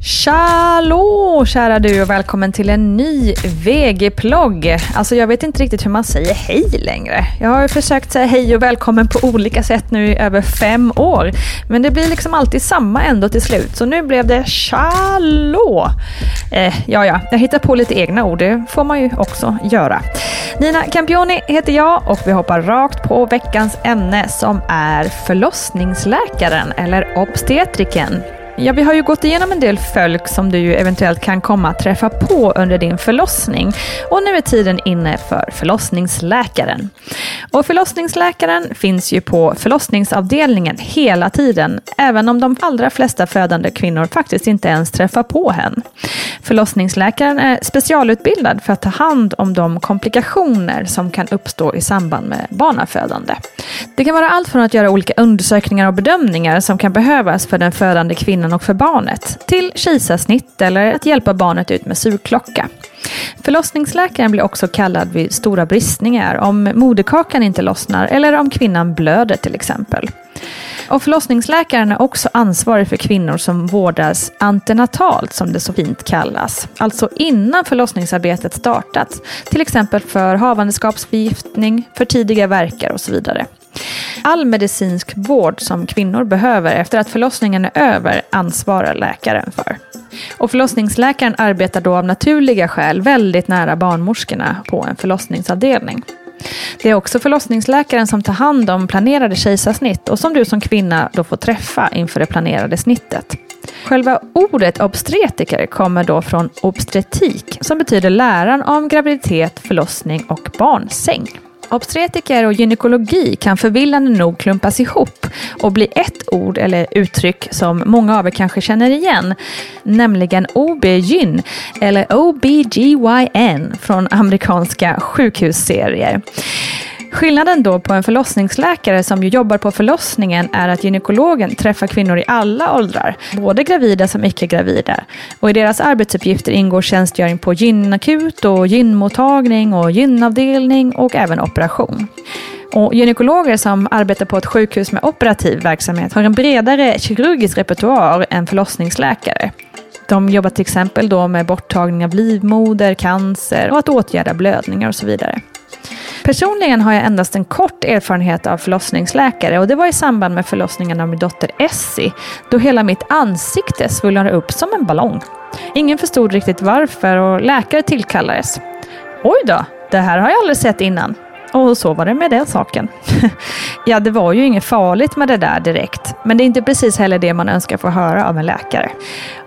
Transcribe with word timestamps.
Hallå 0.00 1.44
kära 1.46 1.78
du 1.78 2.02
och 2.02 2.10
välkommen 2.10 2.52
till 2.52 2.70
en 2.70 2.96
ny 2.96 3.34
VG-plogg. 3.34 4.76
Alltså 4.94 5.16
jag 5.16 5.26
vet 5.26 5.42
inte 5.42 5.62
riktigt 5.62 5.84
hur 5.86 5.90
man 5.90 6.04
säger 6.04 6.34
hej 6.34 6.64
längre. 6.84 7.24
Jag 7.40 7.48
har 7.48 7.62
ju 7.62 7.68
försökt 7.68 8.12
säga 8.12 8.26
hej 8.26 8.56
och 8.56 8.62
välkommen 8.62 9.08
på 9.08 9.28
olika 9.28 9.62
sätt 9.62 9.90
nu 9.90 10.06
i 10.06 10.18
över 10.18 10.42
fem 10.42 10.92
år. 10.96 11.30
Men 11.68 11.82
det 11.82 11.90
blir 11.90 12.08
liksom 12.08 12.34
alltid 12.34 12.62
samma 12.62 13.02
ändå 13.02 13.28
till 13.28 13.42
slut. 13.42 13.76
Så 13.76 13.84
nu 13.84 14.02
blev 14.02 14.26
det 14.26 14.44
shalom. 14.44 15.88
Eh, 16.52 16.74
ja, 16.86 17.06
ja, 17.06 17.20
jag 17.30 17.38
hittar 17.38 17.58
på 17.58 17.74
lite 17.74 17.98
egna 17.98 18.24
ord. 18.24 18.38
Det 18.38 18.64
får 18.68 18.84
man 18.84 19.00
ju 19.00 19.10
också 19.16 19.56
göra. 19.62 20.02
Nina 20.60 20.82
Campioni 20.82 21.40
heter 21.48 21.72
jag 21.72 22.02
och 22.06 22.18
vi 22.26 22.32
hoppar 22.32 22.62
rakt 22.62 23.02
på 23.02 23.26
veckans 23.26 23.78
ämne 23.84 24.28
som 24.28 24.60
är 24.68 25.04
förlossningsläkaren 25.04 26.72
eller 26.76 27.18
obstetriken. 27.18 28.22
Ja, 28.60 28.72
vi 28.72 28.82
har 28.82 28.94
ju 28.94 29.02
gått 29.02 29.24
igenom 29.24 29.52
en 29.52 29.60
del 29.60 29.78
folk 29.78 30.28
som 30.28 30.50
du 30.52 30.58
ju 30.58 30.74
eventuellt 30.74 31.20
kan 31.20 31.40
komma 31.40 31.68
att 31.68 31.78
träffa 31.78 32.08
på 32.08 32.52
under 32.52 32.78
din 32.78 32.98
förlossning. 32.98 33.72
Och 34.10 34.22
nu 34.22 34.36
är 34.36 34.40
tiden 34.40 34.80
inne 34.84 35.18
för 35.28 35.50
förlossningsläkaren. 35.52 36.90
Och 37.52 37.66
förlossningsläkaren 37.66 38.74
finns 38.74 39.12
ju 39.12 39.20
på 39.20 39.54
förlossningsavdelningen 39.56 40.76
hela 40.78 41.30
tiden, 41.30 41.80
även 41.98 42.28
om 42.28 42.40
de 42.40 42.56
allra 42.60 42.90
flesta 42.90 43.26
födande 43.26 43.70
kvinnor 43.70 44.06
faktiskt 44.06 44.46
inte 44.46 44.68
ens 44.68 44.90
träffar 44.90 45.22
på 45.22 45.50
henne. 45.50 45.82
Förlossningsläkaren 46.42 47.38
är 47.38 47.58
specialutbildad 47.62 48.62
för 48.62 48.72
att 48.72 48.82
ta 48.82 48.88
hand 48.88 49.34
om 49.38 49.54
de 49.54 49.80
komplikationer 49.80 50.84
som 50.84 51.10
kan 51.10 51.28
uppstå 51.30 51.74
i 51.74 51.80
samband 51.80 52.28
med 52.28 52.46
barnafödande. 52.50 53.34
Det 53.96 54.04
kan 54.04 54.14
vara 54.14 54.30
allt 54.30 54.48
från 54.48 54.62
att 54.62 54.74
göra 54.74 54.90
olika 54.90 55.12
undersökningar 55.16 55.86
och 55.86 55.94
bedömningar 55.94 56.60
som 56.60 56.78
kan 56.78 56.92
behövas 56.92 57.46
för 57.46 57.58
den 57.58 57.72
födande 57.72 58.14
kvinnan 58.14 58.47
och 58.52 58.62
för 58.62 58.74
barnet, 58.74 59.46
till 59.46 59.72
kejsarsnitt 59.74 60.60
eller 60.60 60.94
att 60.94 61.06
hjälpa 61.06 61.34
barnet 61.34 61.70
ut 61.70 61.86
med 61.86 61.98
surklocka. 61.98 62.68
Förlossningsläkaren 63.42 64.30
blir 64.30 64.42
också 64.42 64.68
kallad 64.68 65.08
vid 65.12 65.32
stora 65.32 65.66
bristningar 65.66 66.34
om 66.34 66.70
moderkakan 66.74 67.42
inte 67.42 67.62
lossnar 67.62 68.06
eller 68.06 68.32
om 68.32 68.50
kvinnan 68.50 68.94
blöder 68.94 69.36
till 69.36 69.54
exempel. 69.54 70.10
Och 70.88 71.02
förlossningsläkaren 71.02 71.92
är 71.92 72.02
också 72.02 72.28
ansvarig 72.32 72.88
för 72.88 72.96
kvinnor 72.96 73.36
som 73.36 73.66
vårdas 73.66 74.32
antenatalt 74.38 75.32
som 75.32 75.52
det 75.52 75.60
så 75.60 75.72
fint 75.72 76.04
kallas. 76.04 76.68
Alltså 76.78 77.08
innan 77.16 77.64
förlossningsarbetet 77.64 78.54
startat. 78.54 79.20
Till 79.44 79.60
exempel 79.60 80.00
för 80.00 80.34
havandeskapsförgiftning, 80.34 81.88
för 81.94 82.04
tidiga 82.04 82.46
verkar 82.46 82.92
och 82.92 83.00
så 83.00 83.12
vidare. 83.12 83.46
All 84.22 84.44
medicinsk 84.44 85.12
vård 85.16 85.60
som 85.60 85.86
kvinnor 85.86 86.24
behöver 86.24 86.74
efter 86.74 86.98
att 86.98 87.08
förlossningen 87.08 87.64
är 87.64 87.70
över 87.74 88.22
ansvarar 88.30 88.94
läkaren 88.94 89.50
för. 89.50 89.76
Och 90.38 90.50
förlossningsläkaren 90.50 91.34
arbetar 91.38 91.80
då 91.80 91.96
av 91.96 92.04
naturliga 92.04 92.68
skäl 92.68 93.00
väldigt 93.00 93.48
nära 93.48 93.76
barnmorskorna 93.76 94.56
på 94.68 94.86
en 94.90 94.96
förlossningsavdelning. 94.96 96.02
Det 96.82 96.90
är 96.90 96.94
också 96.94 97.18
förlossningsläkaren 97.18 98.06
som 98.06 98.22
tar 98.22 98.32
hand 98.32 98.70
om 98.70 98.88
planerade 98.88 99.36
kejsarsnitt 99.36 100.08
och 100.08 100.18
som 100.18 100.34
du 100.34 100.44
som 100.44 100.60
kvinna 100.60 101.10
då 101.12 101.24
får 101.24 101.36
träffa 101.36 101.88
inför 101.92 102.20
det 102.20 102.26
planerade 102.26 102.76
snittet. 102.76 103.36
Själva 103.84 104.20
ordet 104.32 104.80
obstetriker 104.80 105.66
kommer 105.66 106.04
då 106.04 106.22
från 106.22 106.50
obstetrik 106.62 107.58
som 107.60 107.78
betyder 107.78 108.10
läran 108.10 108.62
om 108.62 108.88
graviditet, 108.88 109.60
förlossning 109.60 110.24
och 110.28 110.50
barnsäng. 110.58 111.40
Obstetriker 111.70 112.44
och 112.44 112.52
gynekologi 112.52 113.36
kan 113.36 113.56
förvillande 113.56 114.10
nog 114.10 114.38
klumpas 114.38 114.80
ihop 114.80 115.26
och 115.62 115.72
bli 115.72 115.88
ett 115.94 116.28
ord 116.32 116.58
eller 116.58 116.86
uttryck 116.90 117.48
som 117.50 117.82
många 117.86 118.18
av 118.18 118.26
er 118.26 118.30
kanske 118.30 118.60
känner 118.60 118.90
igen, 118.90 119.34
nämligen 119.82 120.46
OB-gyn 120.54 121.42
eller 121.80 122.12
OBGYN 122.12 123.76
från 123.80 124.08
amerikanska 124.10 125.00
sjukhusserier. 125.00 126.20
Skillnaden 127.12 127.62
då 127.62 127.78
på 127.78 127.94
en 127.94 128.02
förlossningsläkare 128.02 129.02
som 129.02 129.22
ju 129.22 129.28
jobbar 129.28 129.58
på 129.58 129.70
förlossningen 129.70 130.48
är 130.52 130.68
att 130.68 130.84
gynekologen 130.84 131.54
träffar 131.54 131.86
kvinnor 131.86 132.18
i 132.18 132.24
alla 132.26 132.74
åldrar, 132.74 133.16
både 133.36 133.62
gravida 133.64 134.08
som 134.08 134.24
icke-gravida. 134.24 135.04
Och 135.40 135.50
i 135.50 135.52
deras 135.52 135.80
arbetsuppgifter 135.80 136.52
ingår 136.52 136.82
tjänstgöring 136.82 137.38
på 137.38 137.54
gynakut 137.54 138.44
och 138.44 138.66
gynmottagning 138.66 139.74
och 139.74 139.90
gynavdelning 139.90 140.96
och 140.96 141.16
även 141.16 141.40
operation. 141.40 142.08
Och 142.74 142.94
gynekologer 142.94 143.56
som 143.56 143.88
arbetar 143.90 144.26
på 144.26 144.36
ett 144.36 144.46
sjukhus 144.46 144.92
med 144.92 145.04
operativ 145.04 145.62
verksamhet 145.62 146.12
har 146.12 146.22
en 146.22 146.32
bredare 146.32 146.98
kirurgisk 146.98 147.58
repertoar 147.58 148.26
än 148.30 148.46
förlossningsläkare. 148.46 149.50
De 150.08 150.28
jobbar 150.28 150.50
till 150.50 150.62
exempel 150.62 151.08
då 151.08 151.28
med 151.28 151.46
borttagning 151.46 152.04
av 152.04 152.14
livmoder, 152.14 152.94
cancer 152.94 153.70
och 153.70 153.78
att 153.78 153.88
åtgärda 153.88 154.34
blödningar 154.34 154.88
och 154.88 154.94
så 154.94 155.06
vidare. 155.06 155.40
Personligen 156.28 156.80
har 156.80 156.92
jag 156.92 157.04
endast 157.04 157.36
en 157.36 157.44
kort 157.44 157.84
erfarenhet 157.84 158.46
av 158.46 158.58
förlossningsläkare 158.58 159.58
och 159.58 159.66
det 159.66 159.74
var 159.74 159.86
i 159.86 159.92
samband 159.92 160.34
med 160.34 160.46
förlossningen 160.46 161.00
av 161.00 161.08
min 161.08 161.18
dotter 161.18 161.50
Essie, 161.58 162.12
då 162.50 162.58
hela 162.58 162.82
mitt 162.82 163.02
ansikte 163.08 163.88
svullnade 163.88 164.30
upp 164.30 164.52
som 164.52 164.68
en 164.78 164.84
ballong. 164.86 165.20
Ingen 165.74 165.98
förstod 165.98 166.32
riktigt 166.32 166.62
varför 166.62 167.16
och 167.16 167.40
läkare 167.40 167.82
tillkallades. 167.82 168.60
Oj 169.24 169.42
då, 169.46 169.64
det 169.90 169.98
här 169.98 170.18
har 170.18 170.30
jag 170.30 170.38
aldrig 170.38 170.56
sett 170.56 170.80
innan. 170.80 171.14
Och 171.52 171.78
så 171.78 171.94
var 171.94 172.06
det 172.06 172.14
med 172.14 172.30
den 172.30 172.46
saken. 172.46 172.88
ja, 173.86 174.00
det 174.00 174.10
var 174.10 174.32
ju 174.32 174.44
inget 174.44 174.64
farligt 174.64 175.16
med 175.16 175.28
det 175.28 175.36
där 175.36 175.60
direkt, 175.60 176.14
men 176.24 176.36
det 176.36 176.44
är 176.44 176.46
inte 176.46 176.62
precis 176.62 176.98
heller 176.98 177.18
det 177.18 177.34
man 177.34 177.48
önskar 177.48 177.76
få 177.76 177.88
höra 177.88 178.28
av 178.28 178.38
en 178.38 178.46
läkare. 178.46 178.90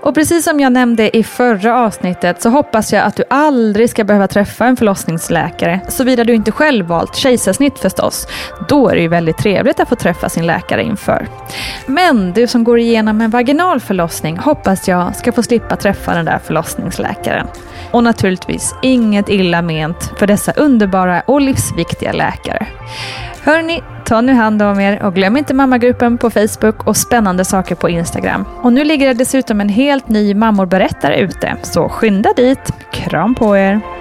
Och 0.02 0.16
precis 0.16 0.44
som 0.44 0.60
jag 0.60 0.74
nämnde 0.74 1.18
i 1.18 1.24
förra 1.24 1.80
avsnittet 1.80 2.42
så 2.42 2.50
hoppas 2.50 2.94
jag 2.94 3.04
att 3.04 3.16
du 3.16 3.24
aldrig 3.30 3.90
ska 3.90 4.04
behöva 4.04 4.28
träffa 4.28 4.66
en 4.66 4.78
förlossningsläkare, 4.78 5.80
såvida 5.88 6.24
du 6.24 6.34
inte 6.34 6.52
själv 6.52 6.86
valt 6.86 7.16
kejsarsnitt 7.16 7.80
förstås. 7.80 8.28
Då 8.70 8.90
är 8.90 8.96
det 8.96 9.02
ju 9.02 9.08
väldigt 9.08 9.38
trevligt 9.38 9.80
att 9.80 9.90
få 9.90 9.96
träffa 9.96 10.30
sin 10.30 10.46
läkare 10.46 10.84
inför. 10.84 11.28
Men 11.86 12.34
du 12.34 12.48
som 12.48 12.64
går 12.64 12.80
igenom 12.80 13.22
en 13.22 13.30
vaginal 13.30 13.80
förlossning 13.80 14.38
hoppas 14.38 14.88
jag 14.88 15.16
ska 15.16 15.32
få 15.32 15.44
slippa 15.44 15.76
träffa 15.76 16.14
den 16.14 16.26
där 16.26 16.40
förlossningsläkaren. 16.40 17.48
Och 17.92 18.04
naturligtvis 18.04 18.76
inget 18.82 19.30
illa 19.30 19.62
ment 19.62 20.12
för 20.20 20.28
dessa 20.28 20.52
underbara 20.52 21.22
och 21.26 21.42
livsviktiga 21.42 22.12
läkare. 22.12 22.68
Hörni, 23.44 23.84
ta 24.12 24.22
nu 24.22 24.34
hand 24.34 24.62
om 24.62 24.80
er 24.80 25.04
och 25.04 25.16
glöm 25.16 25.38
inte 25.38 25.54
mammagruppen 25.54 26.18
på 26.18 26.30
Facebook 26.30 26.88
och 26.88 26.98
spännande 26.98 27.46
saker 27.46 27.76
på 27.76 27.90
Instagram. 27.90 28.46
Och 28.62 28.74
nu 28.74 28.84
ligger 28.84 29.08
det 29.08 29.14
dessutom 29.14 29.62
en 29.62 29.70
helt 29.70 30.10
ny 30.10 30.34
mammor 30.34 30.66
berättar 30.66 31.12
ute, 31.12 31.56
så 31.62 31.90
skynda 31.90 32.34
dit. 32.36 32.72
Kram 32.92 33.36
på 33.36 33.58
er! 33.58 34.01